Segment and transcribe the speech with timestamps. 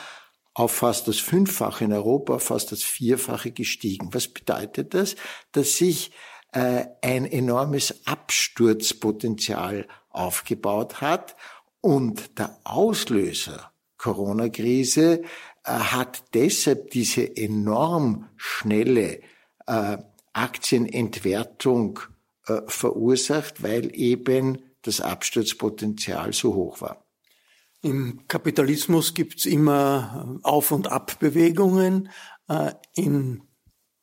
[0.56, 4.10] auf fast das Fünffache in Europa, fast das Vierfache gestiegen.
[4.12, 5.16] Was bedeutet das?
[5.52, 6.12] Dass sich
[6.52, 11.36] äh, ein enormes Absturzpotenzial aufgebaut hat
[11.82, 15.24] und der Auslöser Corona-Krise
[15.64, 19.22] hat deshalb diese enorm schnelle
[19.66, 19.98] äh,
[20.34, 22.00] Aktienentwertung
[22.48, 27.06] äh, verursacht, weil eben das Absturzpotenzial so hoch war.
[27.82, 32.10] Im Kapitalismus gibt's immer Auf- und Abbewegungen
[32.48, 33.44] äh, in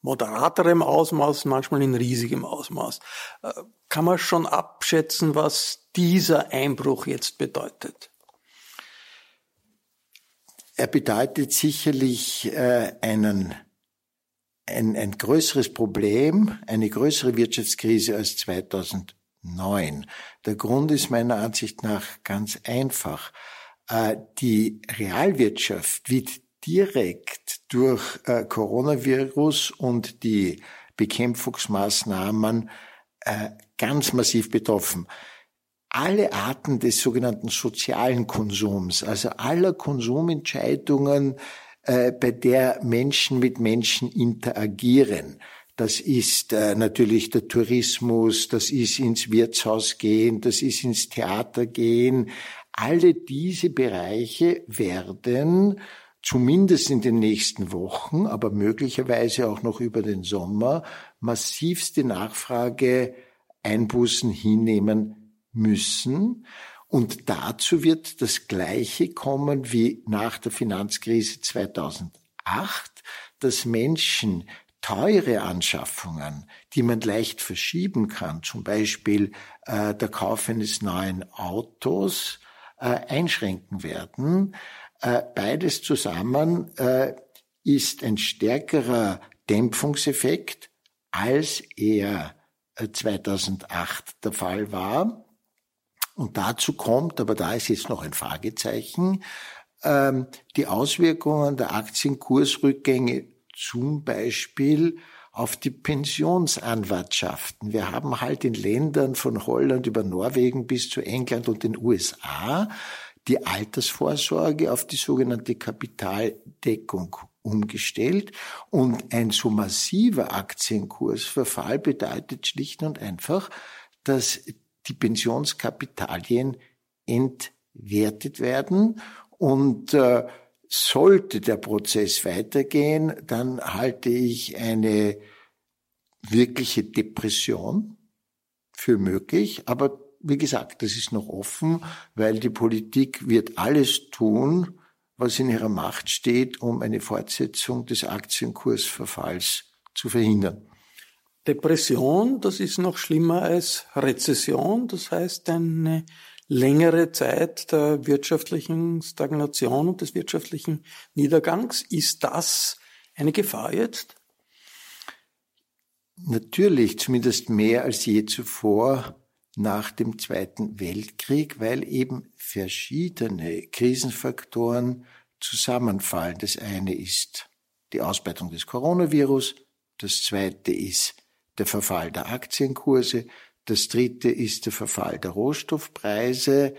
[0.02, 3.00] moderaterem Ausmaß, manchmal in riesigem Ausmaß.
[3.42, 3.52] Äh,
[3.88, 8.09] kann man schon abschätzen, was dieser Einbruch jetzt bedeutet?
[10.80, 13.54] Er bedeutet sicherlich äh, einen,
[14.64, 20.06] ein, ein größeres Problem, eine größere Wirtschaftskrise als 2009.
[20.46, 23.30] Der Grund ist meiner Ansicht nach ganz einfach.
[23.90, 26.30] Äh, die Realwirtschaft wird
[26.64, 30.62] direkt durch äh, Coronavirus und die
[30.96, 32.70] Bekämpfungsmaßnahmen
[33.26, 35.06] äh, ganz massiv betroffen
[35.90, 41.34] alle Arten des sogenannten sozialen Konsums, also aller Konsumentscheidungen,
[41.82, 45.38] äh, bei der Menschen mit Menschen interagieren.
[45.76, 51.66] Das ist äh, natürlich der Tourismus, das ist ins Wirtshaus gehen, das ist ins Theater
[51.66, 52.30] gehen.
[52.72, 55.80] Alle diese Bereiche werden
[56.22, 60.84] zumindest in den nächsten Wochen, aber möglicherweise auch noch über den Sommer
[61.18, 63.14] massivste Nachfrage
[63.62, 65.19] Einbußen hinnehmen
[65.52, 66.46] müssen.
[66.86, 72.10] Und dazu wird das Gleiche kommen wie nach der Finanzkrise 2008,
[73.38, 74.48] dass Menschen
[74.80, 79.32] teure Anschaffungen, die man leicht verschieben kann, zum Beispiel
[79.66, 82.40] äh, der Kauf eines neuen Autos,
[82.78, 84.56] äh, einschränken werden.
[85.00, 87.14] Äh, beides zusammen äh,
[87.62, 90.70] ist ein stärkerer Dämpfungseffekt,
[91.10, 92.34] als er
[92.92, 95.24] 2008 äh, der Fall war.
[96.20, 99.24] Und dazu kommt, aber da ist jetzt noch ein Fragezeichen,
[99.82, 104.98] ähm, die Auswirkungen der Aktienkursrückgänge zum Beispiel
[105.32, 107.72] auf die Pensionsanwartschaften.
[107.72, 112.68] Wir haben halt in Ländern von Holland über Norwegen bis zu England und den USA
[113.26, 118.32] die Altersvorsorge auf die sogenannte Kapitaldeckung umgestellt
[118.68, 123.48] und ein so massiver Aktienkursverfall bedeutet schlicht und einfach,
[124.04, 124.42] dass
[124.86, 126.56] die Pensionskapitalien
[127.06, 129.00] entwertet werden.
[129.30, 130.26] Und äh,
[130.68, 135.18] sollte der Prozess weitergehen, dann halte ich eine
[136.28, 137.96] wirkliche Depression
[138.72, 139.62] für möglich.
[139.66, 141.82] Aber wie gesagt, das ist noch offen,
[142.14, 144.78] weil die Politik wird alles tun,
[145.16, 150.69] was in ihrer Macht steht, um eine Fortsetzung des Aktienkursverfalls zu verhindern.
[151.46, 156.04] Depression, das ist noch schlimmer als Rezession, das heißt eine
[156.48, 160.84] längere Zeit der wirtschaftlichen Stagnation und des wirtschaftlichen
[161.14, 161.82] Niedergangs.
[161.82, 162.78] Ist das
[163.14, 164.16] eine Gefahr jetzt?
[166.16, 169.16] Natürlich, zumindest mehr als je zuvor
[169.56, 175.06] nach dem Zweiten Weltkrieg, weil eben verschiedene Krisenfaktoren
[175.40, 176.36] zusammenfallen.
[176.38, 177.48] Das eine ist
[177.92, 179.54] die Ausbreitung des Coronavirus,
[179.98, 181.19] das zweite ist
[181.60, 183.26] der Verfall der Aktienkurse.
[183.66, 186.74] Das dritte ist der Verfall der Rohstoffpreise.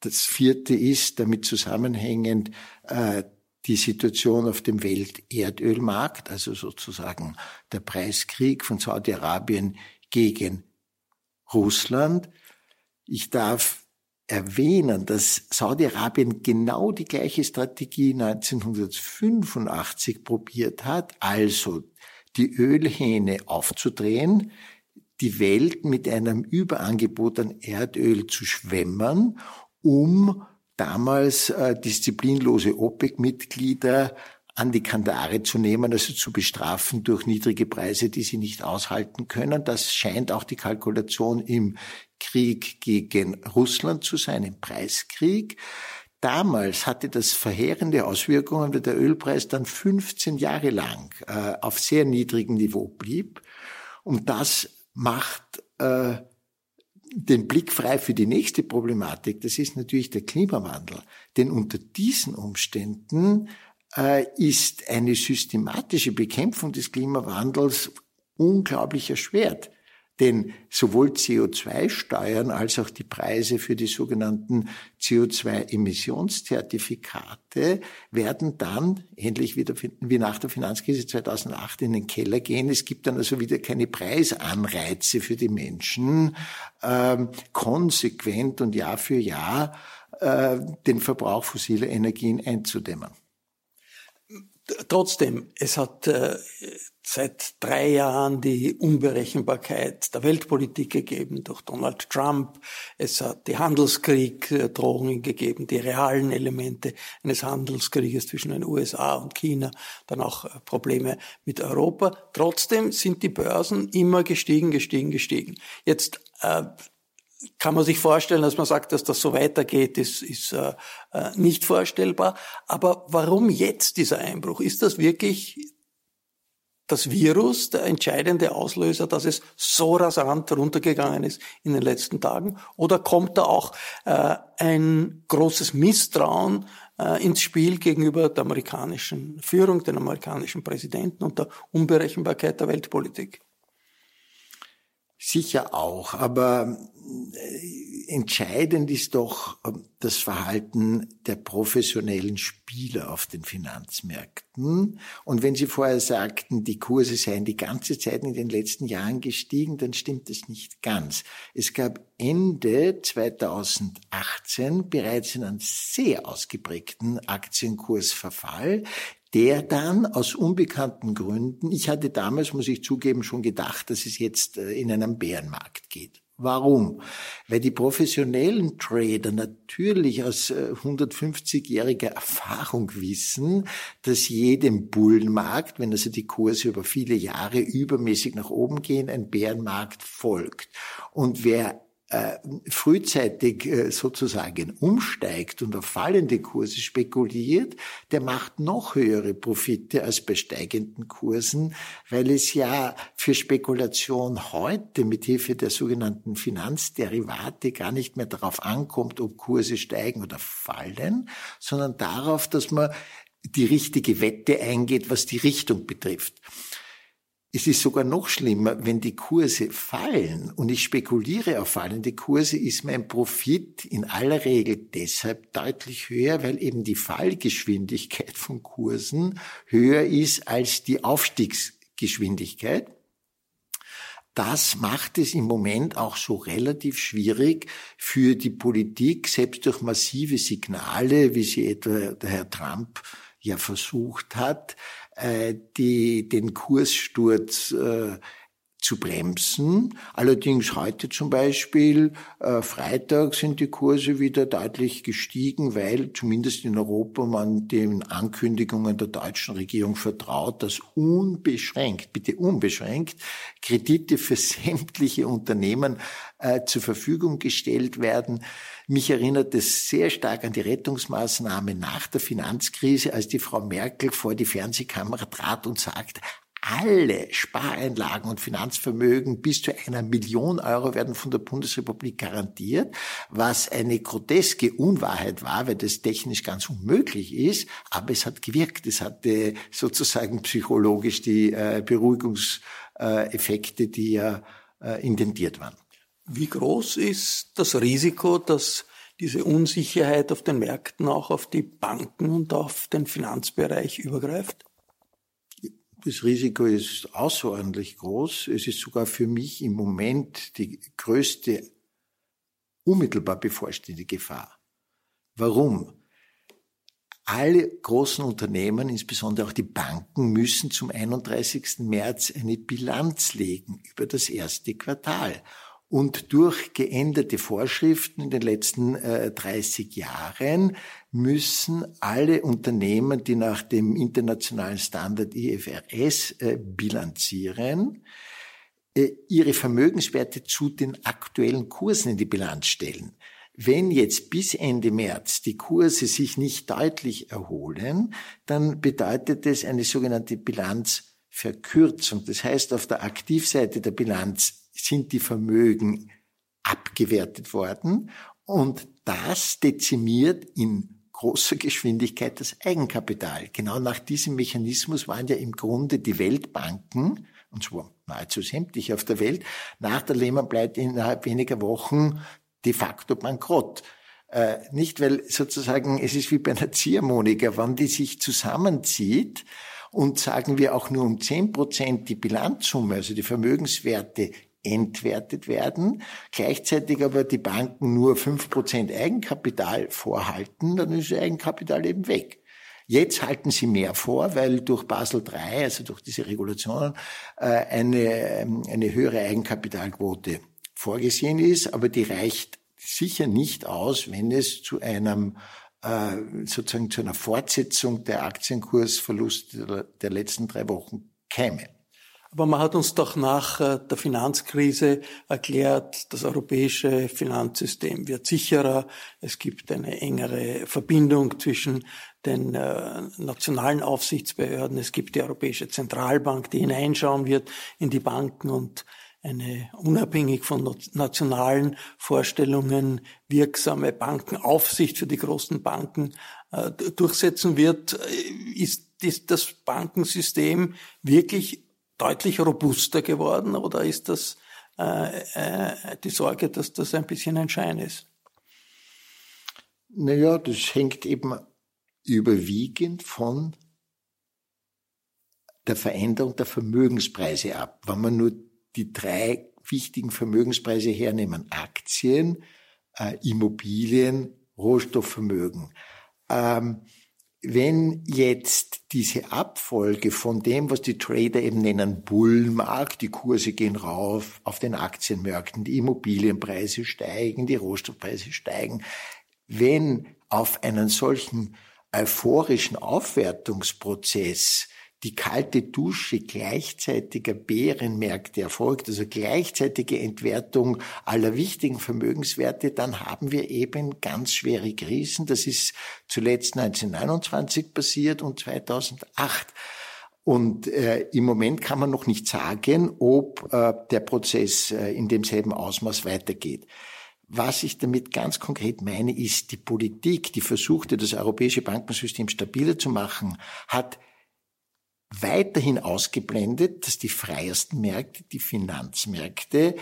[0.00, 2.50] Das vierte ist damit zusammenhängend
[2.84, 3.24] äh,
[3.64, 7.36] die Situation auf dem Welterdölmarkt, also sozusagen
[7.72, 9.78] der Preiskrieg von Saudi-Arabien
[10.10, 10.64] gegen
[11.52, 12.28] Russland.
[13.06, 13.82] Ich darf
[14.26, 21.84] erwähnen, dass Saudi-Arabien genau die gleiche Strategie 1985 probiert hat, also
[22.36, 24.52] die Ölhähne aufzudrehen,
[25.20, 29.38] die Welt mit einem Überangebot an Erdöl zu schwemmen,
[29.82, 30.42] um
[30.76, 34.14] damals äh, disziplinlose OPEC-Mitglieder
[34.54, 39.28] an die Kandare zu nehmen, also zu bestrafen durch niedrige Preise, die sie nicht aushalten
[39.28, 39.64] können.
[39.64, 41.76] Das scheint auch die Kalkulation im
[42.18, 45.58] Krieg gegen Russland zu sein, im Preiskrieg.
[46.20, 52.04] Damals hatte das verheerende Auswirkungen, weil der Ölpreis dann 15 Jahre lang äh, auf sehr
[52.04, 53.42] niedrigem Niveau blieb.
[54.02, 56.16] Und das macht äh,
[57.12, 59.40] den Blick frei für die nächste Problematik.
[59.42, 60.98] Das ist natürlich der Klimawandel.
[61.36, 63.48] Denn unter diesen Umständen
[63.96, 67.92] äh, ist eine systematische Bekämpfung des Klimawandels
[68.36, 69.70] unglaublich erschwert.
[70.18, 74.70] Denn sowohl CO2-Steuern als auch die Preise für die sogenannten
[75.00, 79.66] CO2-Emissionszertifikate werden dann, ähnlich wie,
[80.18, 82.70] nach der Finanzkrise 2008, in den Keller gehen.
[82.70, 86.34] Es gibt dann also wieder keine Preisanreize für die Menschen,
[86.82, 89.76] ähm, konsequent und Jahr für Jahr
[90.20, 93.10] äh, den Verbrauch fossiler Energien einzudämmen.
[94.88, 96.36] Trotzdem, es hat äh,
[97.08, 102.58] seit drei Jahren die Unberechenbarkeit der Weltpolitik gegeben durch Donald Trump.
[102.98, 109.70] Es hat die Handelskrieg-Drohungen gegeben, die realen Elemente eines Handelskrieges zwischen den USA und China,
[110.08, 112.10] dann auch äh, Probleme mit Europa.
[112.32, 115.54] Trotzdem sind die Börsen immer gestiegen, gestiegen, gestiegen.
[115.84, 116.64] Jetzt äh,
[117.58, 120.74] kann man sich vorstellen, dass man sagt, dass das so weitergeht, ist, ist äh,
[121.12, 122.36] äh, nicht vorstellbar.
[122.66, 124.60] Aber warum jetzt dieser Einbruch?
[124.60, 125.75] Ist das wirklich
[126.86, 132.58] das Virus der entscheidende Auslöser, dass es so rasant runtergegangen ist in den letzten Tagen?
[132.76, 133.72] Oder kommt da auch
[134.04, 136.66] äh, ein großes Misstrauen
[136.98, 143.40] äh, ins Spiel gegenüber der amerikanischen Führung, den amerikanischen Präsidenten und der Unberechenbarkeit der Weltpolitik?
[145.18, 146.76] Sicher auch, aber
[147.32, 155.00] äh, entscheidend ist doch ähm, das Verhalten der professionellen Spieler auf den Finanzmärkten.
[155.24, 159.20] Und wenn Sie vorher sagten, die Kurse seien die ganze Zeit in den letzten Jahren
[159.20, 161.24] gestiegen, dann stimmt das nicht ganz.
[161.54, 168.84] Es gab Ende 2018 bereits einen sehr ausgeprägten Aktienkursverfall,
[169.34, 174.18] der dann aus unbekannten Gründen, ich hatte damals, muss ich zugeben, schon gedacht, dass es
[174.18, 176.22] jetzt äh, in einem Bärenmarkt geht.
[176.38, 177.00] Warum?
[177.48, 183.66] Weil die professionellen Trader natürlich aus 150-jähriger äh, Erfahrung wissen,
[184.02, 189.30] dass jedem Bullenmarkt, wenn also die Kurse über viele Jahre übermäßig nach oben gehen, ein
[189.30, 190.68] Bärenmarkt folgt.
[191.12, 191.85] Und wer
[192.68, 197.74] frühzeitig äh, sozusagen umsteigt und auf fallende Kurse spekuliert,
[198.12, 201.74] der macht noch höhere Profite als bei steigenden Kursen,
[202.08, 208.62] weil es ja für Spekulation heute mit Hilfe der sogenannten Finanzderivate gar nicht mehr darauf
[208.62, 212.90] ankommt, ob Kurse steigen oder fallen, sondern darauf, dass man
[213.44, 216.40] die richtige Wette eingeht, was die Richtung betrifft.
[217.52, 222.58] Es ist sogar noch schlimmer, wenn die Kurse fallen und ich spekuliere auf fallende Kurse,
[222.58, 229.40] ist mein Profit in aller Regel deshalb deutlich höher, weil eben die Fallgeschwindigkeit von Kursen
[229.66, 232.90] höher ist als die Aufstiegsgeschwindigkeit.
[234.34, 240.36] Das macht es im Moment auch so relativ schwierig für die Politik, selbst durch massive
[240.36, 243.00] Signale, wie sie etwa der Herr Trump
[243.40, 244.76] ja versucht hat,
[245.76, 248.18] die, den Kurssturz äh,
[248.80, 249.98] zu bremsen.
[250.14, 256.76] Allerdings heute zum Beispiel, äh, Freitag sind die Kurse wieder deutlich gestiegen, weil zumindest in
[256.76, 263.16] Europa man den Ankündigungen der deutschen Regierung vertraut, dass unbeschränkt, bitte unbeschränkt,
[263.62, 265.96] Kredite für sämtliche Unternehmen
[266.38, 268.44] äh, zur Verfügung gestellt werden.
[268.86, 274.12] Mich erinnert es sehr stark an die Rettungsmaßnahme nach der Finanzkrise, als die Frau Merkel
[274.12, 276.20] vor die Fernsehkamera trat und sagte,
[276.68, 282.92] alle Spareinlagen und Finanzvermögen bis zu einer Million Euro werden von der Bundesrepublik garantiert,
[283.30, 288.88] was eine groteske Unwahrheit war, weil das technisch ganz unmöglich ist, aber es hat gewirkt.
[288.88, 294.42] Es hatte sozusagen psychologisch die äh, Beruhigungseffekte, die ja
[294.82, 295.76] äh, intentiert waren.
[296.26, 298.86] Wie groß ist das Risiko, dass
[299.20, 304.64] diese Unsicherheit auf den Märkten auch auf die Banken und auf den Finanzbereich übergreift?
[306.06, 308.46] Das Risiko ist außerordentlich groß.
[308.46, 311.68] Es ist sogar für mich im Moment die größte
[312.84, 314.56] unmittelbar bevorstehende Gefahr.
[315.34, 315.94] Warum?
[317.24, 321.80] Alle großen Unternehmen, insbesondere auch die Banken, müssen zum 31.
[321.80, 325.42] März eine Bilanz legen über das erste Quartal.
[325.88, 330.76] Und durch geänderte Vorschriften in den letzten äh, 30 Jahren
[331.12, 338.02] müssen alle Unternehmen, die nach dem internationalen Standard IFRS äh, bilanzieren,
[338.96, 343.12] äh, ihre Vermögenswerte zu den aktuellen Kursen in die Bilanz stellen.
[343.54, 348.12] Wenn jetzt bis Ende März die Kurse sich nicht deutlich erholen,
[348.44, 352.24] dann bedeutet es eine sogenannte Bilanzverkürzung.
[352.26, 356.10] Das heißt, auf der Aktivseite der Bilanz sind die Vermögen
[356.62, 358.10] abgewertet worden
[358.44, 363.48] und das dezimiert in großer Geschwindigkeit das Eigenkapital.
[363.52, 369.04] Genau nach diesem Mechanismus waren ja im Grunde die Weltbanken, und zwar nahezu sämtlich auf
[369.04, 369.42] der Welt,
[369.78, 372.20] nach der Lehman-Pleite innerhalb weniger Wochen
[372.64, 373.82] de facto bankrott.
[374.28, 379.44] Äh, nicht, weil sozusagen es ist wie bei einer Ziehharmonika, wenn die sich zusammenzieht
[379.92, 384.32] und sagen wir auch nur um zehn Prozent die Bilanzsumme, also die Vermögenswerte
[384.66, 392.06] entwertet werden, gleichzeitig aber die Banken nur fünf Prozent Eigenkapital vorhalten, dann ist Eigenkapital eben
[392.08, 392.42] weg.
[392.88, 396.94] Jetzt halten sie mehr vor, weil durch Basel III, also durch diese Regulationen,
[397.36, 400.40] äh, eine, ähm, eine höhere Eigenkapitalquote
[400.74, 405.36] vorgesehen ist, aber die reicht sicher nicht aus, wenn es zu einem
[405.82, 411.75] äh, sozusagen zu einer Fortsetzung der Aktienkursverluste der letzten drei Wochen käme.
[412.36, 418.86] Aber man hat uns doch nach äh, der Finanzkrise erklärt, das europäische Finanzsystem wird sicherer.
[419.22, 421.86] Es gibt eine engere Verbindung zwischen
[422.26, 424.76] den äh, nationalen Aufsichtsbehörden.
[424.76, 428.84] Es gibt die Europäische Zentralbank, die hineinschauen wird in die Banken und
[429.22, 436.12] eine unabhängig von nationalen Vorstellungen wirksame Bankenaufsicht für die großen Banken
[436.52, 437.94] äh, durchsetzen wird.
[438.54, 438.84] Ist
[439.30, 441.65] das Bankensystem wirklich
[441.98, 444.36] deutlich robuster geworden oder ist das
[444.78, 448.08] äh, äh, die Sorge, dass das ein bisschen ein Schein ist?
[449.88, 451.38] Naja, das hängt eben
[452.04, 453.56] überwiegend von
[455.66, 457.80] der Veränderung der Vermögenspreise ab.
[457.86, 458.32] Wenn man nur
[458.76, 462.44] die drei wichtigen Vermögenspreise hernehmen, Aktien,
[462.94, 465.72] äh, Immobilien, Rohstoffvermögen.
[466.28, 466.82] Ähm,
[467.48, 473.76] wenn jetzt diese Abfolge von dem, was die Trader eben nennen Bullenmarkt, die Kurse gehen
[473.76, 478.82] rauf auf den Aktienmärkten, die Immobilienpreise steigen, die Rohstoffpreise steigen,
[479.46, 481.54] wenn auf einen solchen
[481.92, 484.68] euphorischen Aufwertungsprozess
[485.06, 493.48] die kalte Dusche gleichzeitiger Bärenmärkte erfolgt, also gleichzeitige Entwertung aller wichtigen Vermögenswerte, dann haben wir
[493.48, 495.24] eben ganz schwere Krisen.
[495.24, 495.74] Das ist
[496.08, 499.46] zuletzt 1929 passiert und 2008.
[500.24, 505.06] Und äh, im Moment kann man noch nicht sagen, ob äh, der Prozess äh, in
[505.06, 506.66] demselben Ausmaß weitergeht.
[507.28, 512.76] Was ich damit ganz konkret meine, ist, die Politik, die versuchte, das europäische Bankensystem stabiler
[512.76, 513.38] zu machen,
[513.68, 514.00] hat
[515.20, 519.76] weiterhin ausgeblendet, dass die freiesten Märkte, die Finanzmärkte,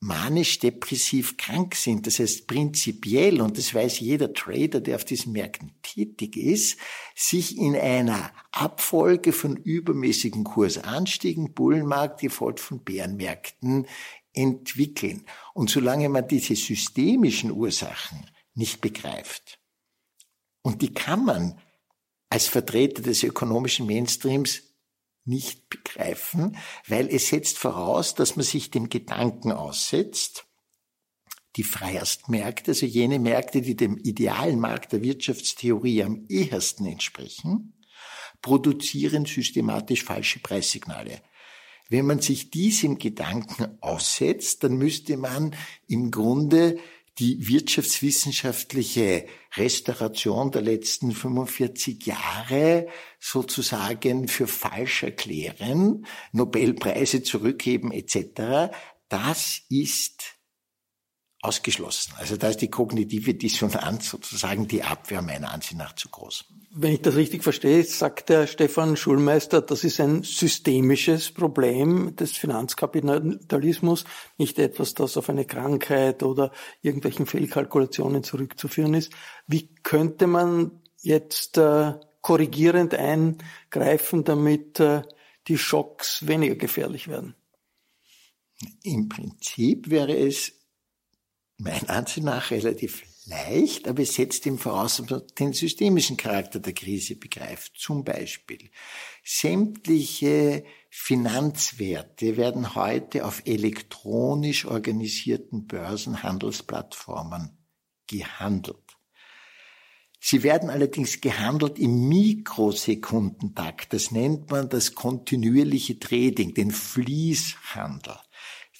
[0.00, 2.06] manisch-depressiv krank sind.
[2.06, 6.78] Das heißt, prinzipiell, und das weiß jeder Trader, der auf diesen Märkten tätig ist,
[7.14, 13.86] sich in einer Abfolge von übermäßigen Kursanstiegen, Bullenmarkt, gefolgt von Bärenmärkten,
[14.32, 15.26] entwickeln.
[15.52, 19.58] Und solange man diese systemischen Ursachen nicht begreift,
[20.62, 21.60] und die kann man
[22.28, 24.69] als Vertreter des ökonomischen Mainstreams
[25.24, 26.56] nicht begreifen,
[26.86, 30.46] weil es setzt voraus, dass man sich dem Gedanken aussetzt,
[31.56, 37.74] die Freierstmärkte, also jene Märkte, die dem idealen Markt der Wirtschaftstheorie am ehesten entsprechen,
[38.40, 41.20] produzieren systematisch falsche Preissignale.
[41.88, 45.56] Wenn man sich diesem Gedanken aussetzt, dann müsste man
[45.88, 46.78] im Grunde
[47.20, 58.72] die wirtschaftswissenschaftliche Restauration der letzten 45 Jahre sozusagen für falsch erklären, Nobelpreise zurückgeben etc.,
[59.10, 60.39] das ist
[61.42, 62.12] ausgeschlossen.
[62.18, 66.44] Also da ist die kognitive Dissonanz sozusagen die Abwehr meiner Ansicht nach zu groß.
[66.72, 72.32] Wenn ich das richtig verstehe, sagt der Stefan Schulmeister, das ist ein systemisches Problem des
[72.32, 74.04] Finanzkapitalismus,
[74.36, 79.12] nicht etwas, das auf eine Krankheit oder irgendwelchen Fehlkalkulationen zurückzuführen ist.
[79.46, 85.02] Wie könnte man jetzt äh, korrigierend eingreifen, damit äh,
[85.48, 87.34] die Schocks weniger gefährlich werden?
[88.82, 90.59] Im Prinzip wäre es
[91.60, 95.02] mein Ansicht nach relativ leicht, aber es setzt ihm voraus,
[95.38, 97.72] den systemischen Charakter der Krise begreift.
[97.76, 98.70] Zum Beispiel
[99.24, 107.58] sämtliche Finanzwerte werden heute auf elektronisch organisierten Börsenhandelsplattformen
[108.06, 108.76] gehandelt.
[110.22, 113.94] Sie werden allerdings gehandelt im Mikrosekundentakt.
[113.94, 118.16] Das nennt man das kontinuierliche Trading, den Fließhandel.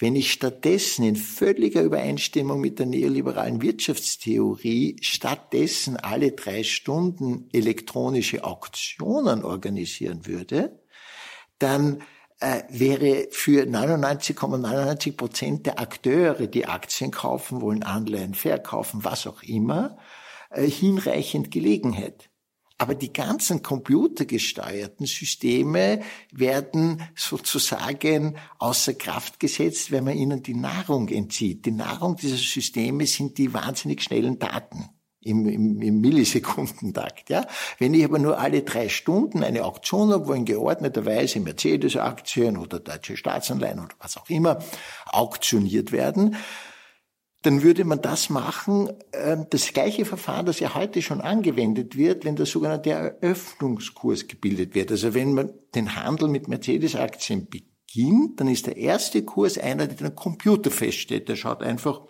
[0.01, 8.43] Wenn ich stattdessen in völliger Übereinstimmung mit der neoliberalen Wirtschaftstheorie stattdessen alle drei Stunden elektronische
[8.43, 10.81] Auktionen organisieren würde,
[11.59, 12.03] dann
[12.41, 19.27] äh, wäre für 99,99 Prozent ,99 der Akteure, die Aktien kaufen wollen, Anleihen verkaufen, was
[19.27, 19.99] auch immer,
[20.49, 22.30] äh, hinreichend Gelegenheit.
[22.81, 26.01] Aber die ganzen computergesteuerten Systeme
[26.33, 31.67] werden sozusagen außer Kraft gesetzt, wenn man ihnen die Nahrung entzieht.
[31.67, 34.89] Die Nahrung dieser Systeme sind die wahnsinnig schnellen Daten
[35.21, 37.29] im, im, im Millisekundentakt.
[37.29, 37.47] Ja?
[37.79, 42.57] Wenn ich aber nur alle drei Stunden eine Auktion habe, wo in geordneter Weise Mercedes-Aktien
[42.57, 44.59] oder deutsche Staatsanleihen oder was auch immer
[45.05, 46.35] auktioniert werden,
[47.43, 52.25] dann würde man das machen, ähm, das gleiche Verfahren, das ja heute schon angewendet wird,
[52.25, 54.91] wenn der sogenannte Eröffnungskurs gebildet wird.
[54.91, 60.09] Also wenn man den Handel mit Mercedes-Aktien beginnt, dann ist der erste Kurs einer, der
[60.09, 61.29] den Computer feststellt.
[61.29, 62.03] Der schaut einfach,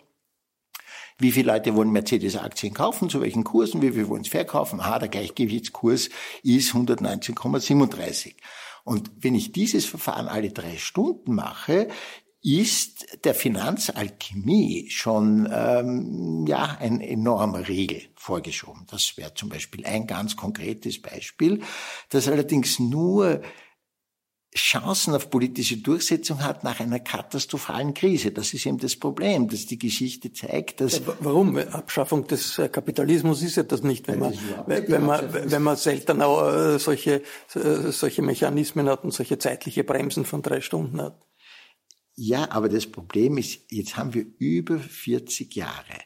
[1.17, 4.81] wie viele Leute wollen Mercedes-Aktien kaufen, zu welchen Kursen, wie viele wollen es verkaufen.
[4.81, 6.09] Aha, der Gleichgewichtskurs
[6.43, 8.33] ist 119,37.
[8.83, 11.87] Und wenn ich dieses Verfahren alle drei Stunden mache,
[12.43, 18.85] ist der Finanzalchemie schon ähm, ja ein enormer Regel vorgeschoben.
[18.89, 21.61] Das wäre zum Beispiel ein ganz konkretes Beispiel,
[22.09, 23.41] das allerdings nur
[24.53, 28.31] Chancen auf politische Durchsetzung hat nach einer katastrophalen Krise.
[28.31, 31.01] Das ist eben das Problem, dass die Geschichte zeigt, dass...
[31.21, 31.55] Warum?
[31.57, 34.33] Abschaffung des äh, Kapitalismus ist ja das nicht, wenn man,
[34.65, 37.21] wenn man, wenn man selten auch äh, solche,
[37.53, 41.17] äh, solche Mechanismen hat und solche zeitliche Bremsen von drei Stunden hat.
[42.15, 45.97] Ja, aber das Problem ist, jetzt haben wir über 40 Jahre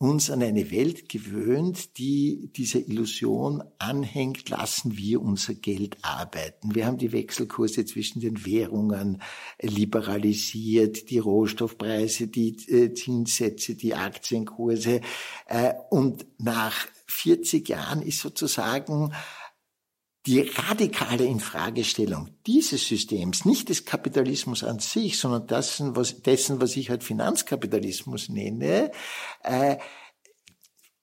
[0.00, 6.74] uns an eine Welt gewöhnt, die dieser Illusion anhängt, lassen wir unser Geld arbeiten.
[6.74, 9.20] Wir haben die Wechselkurse zwischen den Währungen
[9.60, 15.02] liberalisiert, die Rohstoffpreise, die äh, Zinssätze, die Aktienkurse.
[15.44, 19.12] Äh, und nach 40 Jahren ist sozusagen
[20.26, 26.76] die radikale Infragestellung dieses Systems, nicht des Kapitalismus an sich, sondern dessen, was, dessen, was
[26.76, 28.90] ich halt Finanzkapitalismus nenne,
[29.42, 29.78] äh,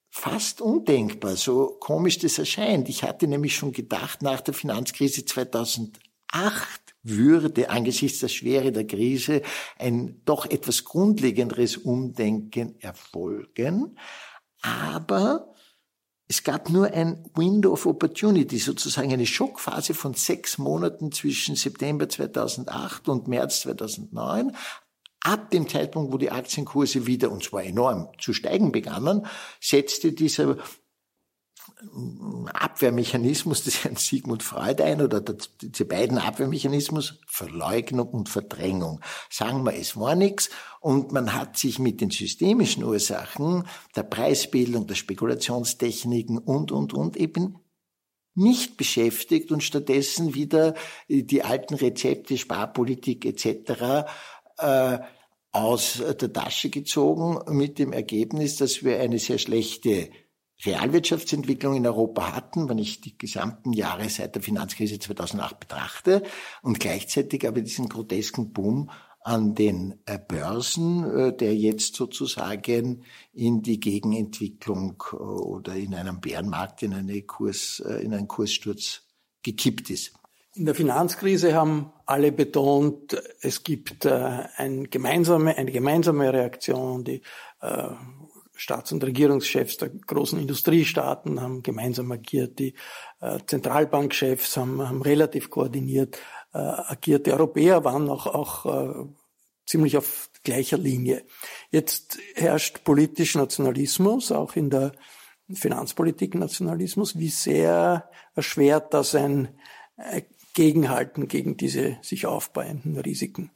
[0.10, 2.90] fast undenkbar, so komisch das erscheint.
[2.90, 6.00] Ich hatte nämlich schon gedacht, nach der Finanzkrise 2008
[7.04, 9.42] würde angesichts der Schwere der Krise
[9.78, 13.98] ein doch etwas grundlegenderes Umdenken erfolgen.
[14.62, 15.54] Aber
[16.30, 22.10] es gab nur ein Window of Opportunity, sozusagen eine Schockphase von sechs Monaten zwischen September
[22.10, 24.56] 2008 und März 2009.
[25.22, 29.26] Ab dem Zeitpunkt, wo die Aktienkurse wieder, und zwar enorm, zu steigen begannen,
[29.62, 30.58] setzte dieser
[32.54, 39.02] Abwehrmechanismus des Herrn Sigmund Freud ein oder diese beiden Abwehrmechanismus Verleugnung und Verdrängung.
[39.30, 40.50] Sagen wir, es war nichts
[40.80, 47.18] und man hat sich mit den systemischen Ursachen der Preisbildung, der Spekulationstechniken und, und, und
[47.18, 47.60] eben
[48.34, 50.76] nicht beschäftigt und stattdessen wieder
[51.10, 54.06] die alten Rezepte, Sparpolitik etc.
[54.60, 55.00] Äh,
[55.52, 60.10] aus der Tasche gezogen mit dem Ergebnis, dass wir eine sehr schlechte
[60.66, 66.24] Realwirtschaftsentwicklung in Europa hatten, wenn ich die gesamten Jahre seit der Finanzkrise 2008 betrachte
[66.62, 68.90] und gleichzeitig aber diesen grotesken Boom
[69.28, 76.22] an den äh, Börsen, äh, der jetzt sozusagen in die Gegenentwicklung äh, oder in einem
[76.22, 79.02] Bärenmarkt in, eine Kurs, in einen Kurssturz
[79.44, 80.14] gekippt ist.
[80.54, 87.04] In der Finanzkrise haben alle betont, es gibt eine gemeinsame, eine gemeinsame Reaktion.
[87.04, 87.22] Die
[88.58, 92.74] Staats- und Regierungschefs der großen Industriestaaten haben gemeinsam agiert, die
[93.22, 96.18] äh, Zentralbankchefs haben, haben relativ koordiniert
[96.54, 97.28] äh, agiert.
[97.28, 99.06] Die Europäer waren auch, auch äh,
[99.66, 101.24] ziemlich auf gleicher Linie.
[101.72, 104.92] Jetzt herrscht politisch Nationalismus, auch in der
[105.54, 107.18] Finanzpolitik Nationalismus.
[107.18, 109.50] Wie sehr erschwert das ein
[110.54, 113.52] Gegenhalten gegen diese sich aufbauenden Risiken?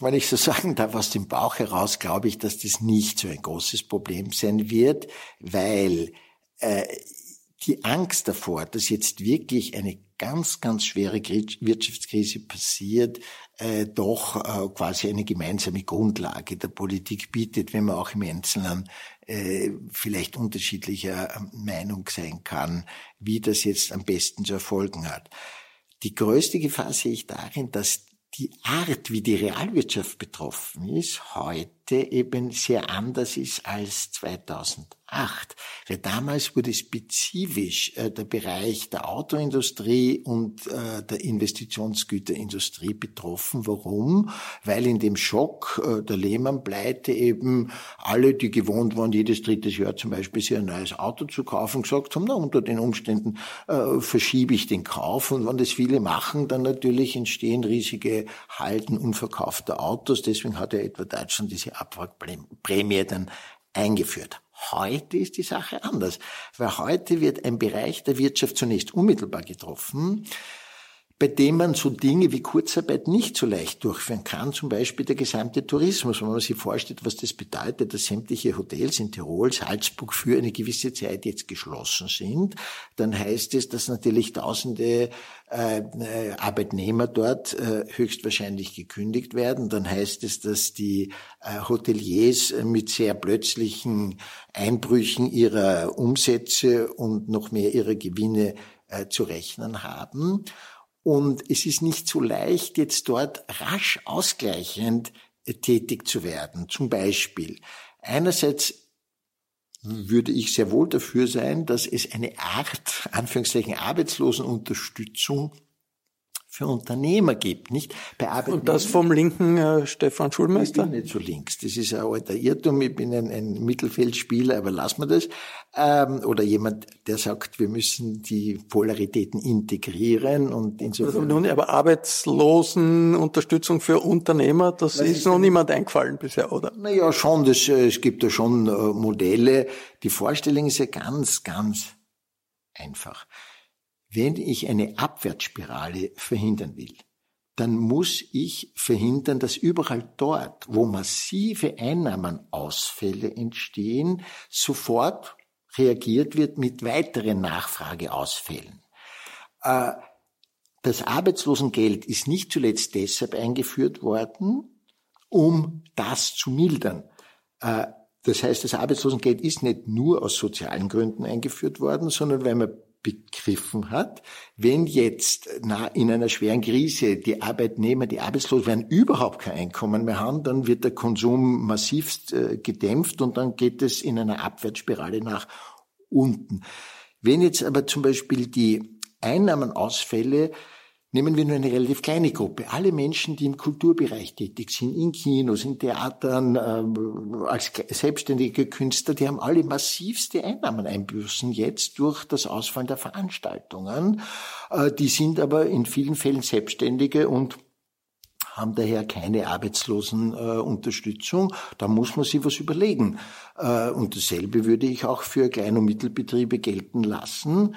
[0.00, 3.28] Wenn ich so sagen darf, aus dem Bauch heraus glaube ich, dass das nicht so
[3.28, 5.08] ein großes Problem sein wird,
[5.40, 6.12] weil
[6.58, 6.86] äh,
[7.66, 13.20] die Angst davor, dass jetzt wirklich eine ganz, ganz schwere Wirtschaftskrise passiert,
[13.58, 18.88] äh, doch äh, quasi eine gemeinsame Grundlage der Politik bietet, wenn man auch im Einzelnen
[19.26, 22.84] äh, vielleicht unterschiedlicher äh, Meinung sein kann,
[23.18, 25.30] wie das jetzt am besten zu erfolgen hat.
[26.02, 31.70] Die größte Gefahr sehe ich darin, dass die Art, wie die Realwirtschaft betroffen ist, heute
[31.90, 34.98] eben sehr anders ist als 2000.
[35.08, 35.56] 2008.
[35.88, 43.66] Weil damals wurde spezifisch äh, der Bereich der Autoindustrie und äh, der Investitionsgüterindustrie betroffen.
[43.66, 44.30] Warum?
[44.64, 49.96] Weil in dem Schock äh, der Lehman-Pleite eben alle, die gewohnt waren, jedes drittes Jahr
[49.96, 53.38] zum Beispiel sich ein neues Auto zu kaufen, gesagt haben, na, unter den Umständen
[53.98, 55.30] verschiebe ich den Kauf.
[55.30, 60.22] Und wenn das viele machen, dann natürlich entstehen riesige Halten unverkaufter Autos.
[60.22, 63.30] Deswegen hat ja etwa Deutschland diese Abwrackprämie dann
[63.72, 64.40] eingeführt.
[64.72, 66.18] Heute ist die Sache anders,
[66.56, 70.26] weil heute wird ein Bereich der Wirtschaft zunächst unmittelbar getroffen,
[71.20, 75.16] bei dem man so Dinge wie Kurzarbeit nicht so leicht durchführen kann, zum Beispiel der
[75.16, 76.20] gesamte Tourismus.
[76.20, 80.52] Wenn man sich vorstellt, was das bedeutet, dass sämtliche Hotels in Tirol, Salzburg für eine
[80.52, 82.54] gewisse Zeit jetzt geschlossen sind,
[82.94, 85.10] dann heißt es, dass natürlich tausende
[85.50, 85.82] äh,
[86.38, 89.68] Arbeitnehmer dort äh, höchstwahrscheinlich gekündigt werden.
[89.68, 94.20] Dann heißt es, dass die äh, Hoteliers mit sehr plötzlichen
[94.52, 98.54] Einbrüchen ihrer Umsätze und noch mehr ihrer Gewinne
[98.86, 100.44] äh, zu rechnen haben.
[101.08, 105.10] Und es ist nicht so leicht, jetzt dort rasch ausgleichend
[105.46, 106.68] äh, tätig zu werden.
[106.68, 107.62] Zum Beispiel,
[108.02, 108.90] einerseits
[109.80, 115.54] würde ich sehr wohl dafür sein, dass es eine Art, Anführungszeichen, Arbeitslosenunterstützung
[116.58, 117.94] für Unternehmer gibt, nicht?
[118.18, 118.60] Bei Arbeitnehmern.
[118.60, 120.86] Und das vom linken äh, Stefan Schulmeister?
[120.86, 121.58] Ich bin nicht so links.
[121.58, 122.82] Das ist ein alter Irrtum.
[122.82, 125.28] Ich bin ein, ein Mittelfeldspieler, aber lassen wir das.
[125.76, 131.30] Ähm, oder jemand, der sagt, wir müssen die Polaritäten integrieren und insofern.
[131.30, 136.72] Also aber Arbeitslosenunterstützung für Unternehmer, das ist, ist noch niemand eingefallen bisher, oder?
[136.76, 137.44] Naja, schon.
[137.44, 139.68] Das, äh, es gibt ja schon äh, Modelle.
[140.02, 141.94] Die Vorstellung ist ja ganz, ganz
[142.74, 143.28] einfach.
[144.10, 146.94] Wenn ich eine Abwärtsspirale verhindern will,
[147.56, 155.36] dann muss ich verhindern, dass überall dort, wo massive Einnahmenausfälle entstehen, sofort
[155.76, 158.82] reagiert wird mit weiteren Nachfrageausfällen.
[159.62, 159.92] Äh,
[160.82, 164.80] das Arbeitslosengeld ist nicht zuletzt deshalb eingeführt worden,
[165.28, 167.10] um das zu mildern.
[167.60, 167.88] Äh,
[168.22, 172.70] das heißt, das Arbeitslosengeld ist nicht nur aus sozialen Gründen eingeführt worden, sondern weil man
[173.02, 174.22] begriffen hat,
[174.56, 180.20] wenn jetzt in einer schweren Krise die Arbeitnehmer, die arbeitslos werden, überhaupt kein Einkommen mehr
[180.20, 185.20] haben, dann wird der Konsum massivst äh, gedämpft und dann geht es in einer Abwärtsspirale
[185.22, 185.46] nach
[186.08, 186.62] unten.
[187.20, 190.52] Wenn jetzt aber zum Beispiel die Einnahmenausfälle
[191.10, 192.70] Nehmen wir nur eine relativ kleine Gruppe.
[192.70, 196.84] Alle Menschen, die im Kulturbereich tätig sind, in Kinos, in Theatern, äh,
[197.46, 204.20] als selbstständige Künstler, die haben alle massivste Einnahmen einbüßen jetzt durch das Ausfallen der Veranstaltungen.
[204.68, 207.56] Äh, die sind aber in vielen Fällen Selbstständige und
[208.52, 211.52] haben daher keine Arbeitslosenunterstützung.
[211.52, 213.18] Äh, da muss man sich was überlegen.
[213.56, 217.74] Äh, und dasselbe würde ich auch für Klein- und Mittelbetriebe gelten lassen.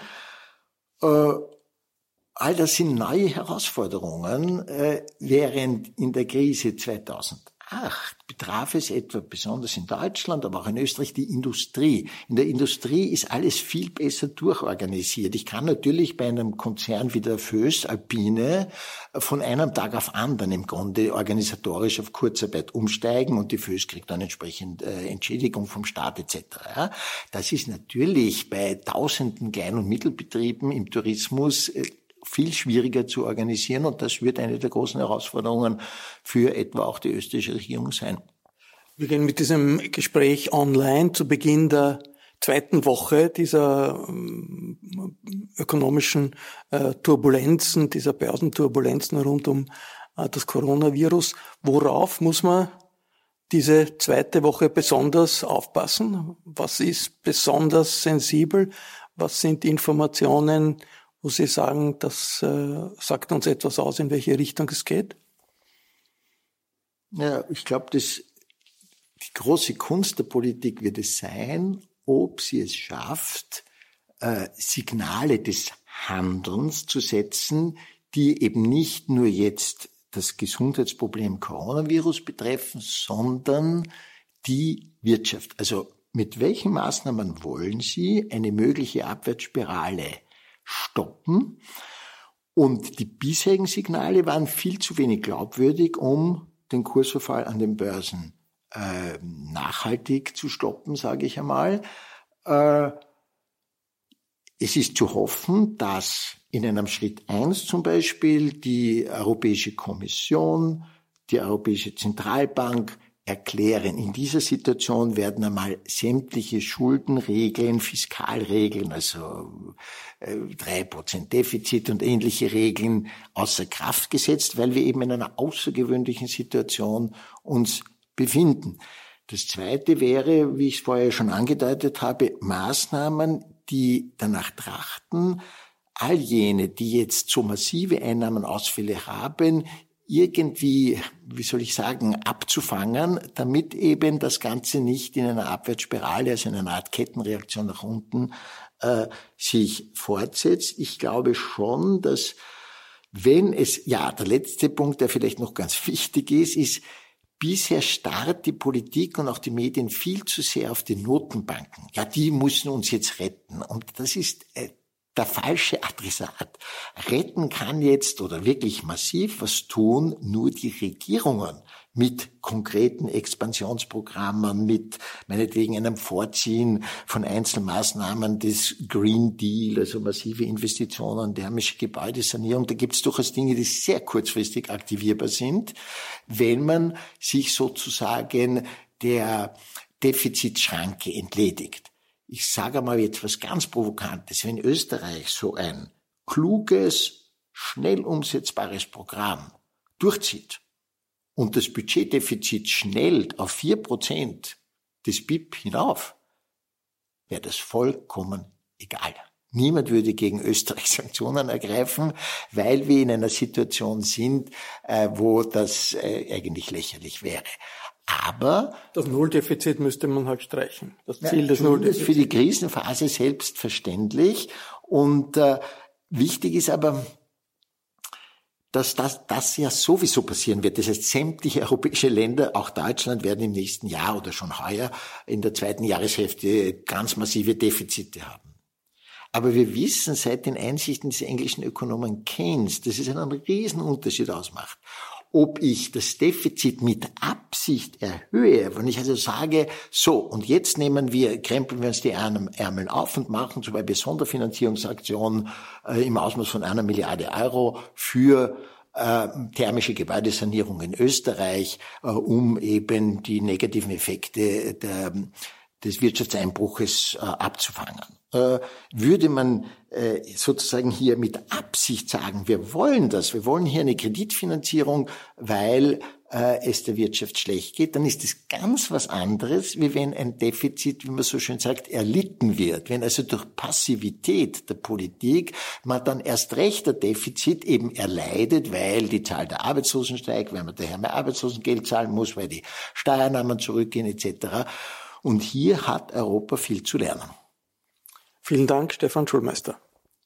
[2.39, 9.19] Äh, All das sind neue Herausforderungen, äh, während in der Krise 2008 betraf es etwa
[9.19, 12.09] besonders in Deutschland, aber auch in Österreich die Industrie.
[12.27, 15.35] In der Industrie ist alles viel besser durchorganisiert.
[15.35, 18.69] Ich kann natürlich bei einem Konzern wie der Föß Alpine
[19.13, 24.09] von einem Tag auf anderen im Grunde organisatorisch auf Kurzarbeit umsteigen und die Föß kriegt
[24.09, 26.91] dann entsprechend äh, Entschädigung vom Staat etc.
[27.31, 31.83] Das ist natürlich bei tausenden Klein- und Mittelbetrieben im Tourismus äh,
[32.25, 35.81] viel schwieriger zu organisieren und das wird eine der großen Herausforderungen
[36.23, 38.17] für etwa auch die österreichische Regierung sein.
[38.97, 41.99] Wir gehen mit diesem Gespräch online zu Beginn der
[42.41, 44.77] zweiten Woche dieser ähm,
[45.57, 46.36] ökonomischen
[46.71, 49.67] äh, Turbulenzen, dieser Börsenturbulenzen rund um
[50.17, 51.36] äh, das Coronavirus.
[51.62, 52.67] Worauf muss man
[53.51, 56.36] diese zweite Woche besonders aufpassen?
[56.45, 58.69] Was ist besonders sensibel?
[59.15, 60.77] Was sind Informationen,
[61.21, 65.15] wo Sie sagen, das äh, sagt uns etwas aus, in welche Richtung es geht?
[67.12, 68.23] Ja, ich glaube, das
[69.23, 73.63] die große Kunst der Politik wird es sein, ob sie es schafft,
[74.19, 77.77] äh, Signale des Handelns zu setzen,
[78.15, 83.89] die eben nicht nur jetzt das Gesundheitsproblem Coronavirus betreffen, sondern
[84.47, 85.57] die Wirtschaft.
[85.60, 90.07] Also mit welchen Maßnahmen wollen Sie eine mögliche Abwärtsspirale
[90.71, 91.60] stoppen.
[92.53, 98.34] Und die bisherigen Signale waren viel zu wenig glaubwürdig, um den Kursverfall an den Börsen
[98.71, 101.81] äh, nachhaltig zu stoppen, sage ich einmal.
[102.45, 102.91] Äh,
[104.60, 110.84] es ist zu hoffen, dass in einem Schritt eins zum Beispiel die Europäische Kommission,
[111.29, 113.97] die Europäische Zentralbank erklären.
[113.97, 119.75] In dieser Situation werden einmal sämtliche Schuldenregeln, Fiskalregeln, also
[120.19, 125.34] äh, drei Prozent Defizit und ähnliche Regeln außer Kraft gesetzt, weil wir eben in einer
[125.38, 127.81] außergewöhnlichen Situation uns
[128.15, 128.79] befinden.
[129.27, 135.41] Das zweite wäre, wie ich es vorher schon angedeutet habe, Maßnahmen, die danach trachten,
[135.93, 139.65] all jene, die jetzt so massive Einnahmenausfälle haben,
[140.12, 146.50] irgendwie, wie soll ich sagen, abzufangen, damit eben das Ganze nicht in einer Abwärtsspirale, also
[146.50, 148.34] in einer Art Kettenreaktion nach unten,
[148.82, 150.80] äh, sich fortsetzt.
[150.80, 152.36] Ich glaube schon, dass
[153.13, 156.82] wenn es, ja, der letzte Punkt, der vielleicht noch ganz wichtig ist, ist,
[157.39, 161.88] bisher starrt die Politik und auch die Medien viel zu sehr auf die Notenbanken.
[161.93, 163.62] Ja, die müssen uns jetzt retten.
[163.62, 164.71] Und das ist äh,
[165.17, 166.58] der falsche Adressat.
[167.10, 171.62] Retten kann jetzt oder wirklich massiv was tun nur die Regierungen
[171.93, 174.97] mit konkreten Expansionsprogrammen, mit
[175.28, 182.65] meinetwegen einem Vorziehen von Einzelmaßnahmen des Green Deal, also massive Investitionen, thermische Gebäudesanierung.
[182.65, 185.74] Da gibt es durchaus Dinge, die sehr kurzfristig aktivierbar sind,
[186.28, 188.65] wenn man sich sozusagen
[189.02, 189.54] der
[190.02, 191.90] Defizitschranke entledigt.
[192.33, 194.45] Ich sage mal jetzt was ganz Provokantes.
[194.45, 195.91] Wenn Österreich so ein
[196.25, 199.51] kluges, schnell umsetzbares Programm
[199.99, 200.61] durchzieht,
[201.35, 204.57] und das Budgetdefizit schnellt auf vier Prozent
[205.05, 206.15] des BIP hinauf,
[207.27, 208.45] wäre das vollkommen
[208.77, 209.15] egal.
[209.51, 212.13] Niemand würde gegen Österreich Sanktionen ergreifen,
[212.51, 214.51] weil wir in einer Situation sind,
[214.83, 217.43] äh, wo das äh, eigentlich lächerlich wäre.
[218.05, 220.95] Aber das Nulldefizit müsste man halt streichen.
[221.05, 222.05] Das Ziel ja, des Nulldefizits.
[222.05, 224.49] Für die Krisenphase selbstverständlich.
[224.81, 225.59] Und äh,
[226.09, 227.05] wichtig ist aber,
[228.71, 230.77] dass das, das ja sowieso passieren wird.
[230.77, 234.91] Das heißt, sämtliche europäische Länder, auch Deutschland, werden im nächsten Jahr oder schon heuer
[235.25, 238.51] in der zweiten Jahreshälfte ganz massive Defizite haben.
[239.33, 244.29] Aber wir wissen seit den Einsichten des englischen Ökonomen Keynes, dass es einen riesen Unterschied
[244.29, 244.77] ausmacht,
[245.31, 251.11] ob ich das Defizit mit Absicht erhöhe, wenn ich also sage, so, und jetzt nehmen
[251.11, 255.49] wir, krempeln wir uns die Ärmel auf und machen zum Beispiel Sonderfinanzierungsaktionen
[255.87, 258.57] äh, im Ausmaß von einer Milliarde Euro für
[258.93, 265.13] äh, thermische Gebäudesanierung in Österreich, äh, um eben die negativen Effekte der,
[265.83, 267.99] des Wirtschaftseinbruches äh, abzufangen.
[268.33, 268.59] Äh,
[268.93, 273.95] würde man äh, sozusagen hier mit Absicht sagen, wir wollen das, wir wollen hier eine
[273.95, 275.99] Kreditfinanzierung, weil
[276.31, 280.37] äh, es der Wirtschaft schlecht geht, dann ist es ganz was anderes, wie wenn ein
[280.37, 282.89] Defizit, wie man so schön sagt, erlitten wird.
[282.89, 289.09] Wenn also durch Passivität der Politik man dann erst recht der Defizit eben erleidet, weil
[289.09, 292.63] die Zahl der Arbeitslosen steigt, weil man daher mehr Arbeitslosengeld zahlen muss, weil die
[292.93, 294.69] Steuernahmen zurückgehen etc.
[295.23, 297.29] Und hier hat Europa viel zu lernen.
[298.41, 299.79] Vielen Dank, Stefan Schulmeister.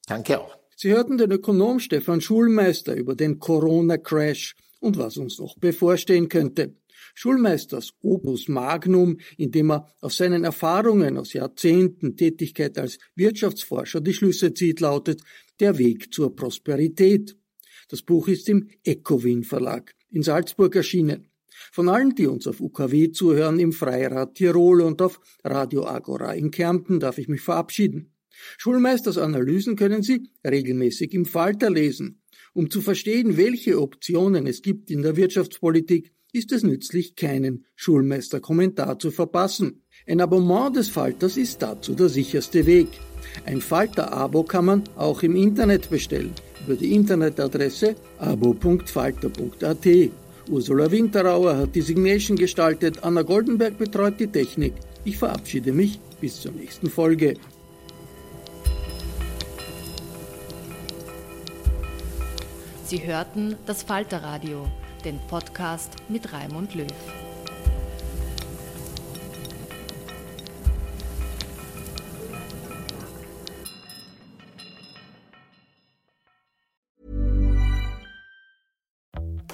[0.07, 0.57] Danke auch.
[0.77, 6.75] Sie hörten den Ökonom Stefan Schulmeister über den Corona-Crash und was uns noch bevorstehen könnte.
[7.13, 14.53] Schulmeisters Opus Magnum, indem er aus seinen Erfahrungen aus Jahrzehnten Tätigkeit als Wirtschaftsforscher die Schlüsse
[14.53, 15.21] zieht, lautet
[15.59, 17.37] Der Weg zur Prosperität.
[17.87, 21.29] Das Buch ist im Ecowin Verlag in Salzburg erschienen.
[21.71, 26.51] Von allen, die uns auf UKW zuhören, im Freirad Tirol und auf Radio Agora in
[26.51, 28.11] Kärnten, darf ich mich verabschieden.
[28.57, 32.21] Schulmeisters Analysen können Sie regelmäßig im Falter lesen.
[32.53, 38.99] Um zu verstehen, welche Optionen es gibt in der Wirtschaftspolitik, ist es nützlich, keinen Schulmeister-Kommentar
[38.99, 39.83] zu verpassen.
[40.05, 42.89] Ein Abonnement des Falters ist dazu der sicherste Weg.
[43.45, 46.33] Ein Falter-Abo kann man auch im Internet bestellen,
[46.65, 49.85] über die Internetadresse abo.falter.at.
[50.49, 54.73] Ursula Winterauer hat die Signation gestaltet, Anna Goldenberg betreut die Technik.
[55.03, 57.35] Ich verabschiede mich bis zur nächsten Folge.
[62.85, 64.67] Sie hörten das Falterradio,
[65.03, 67.24] den Podcast mit Raimund Löw.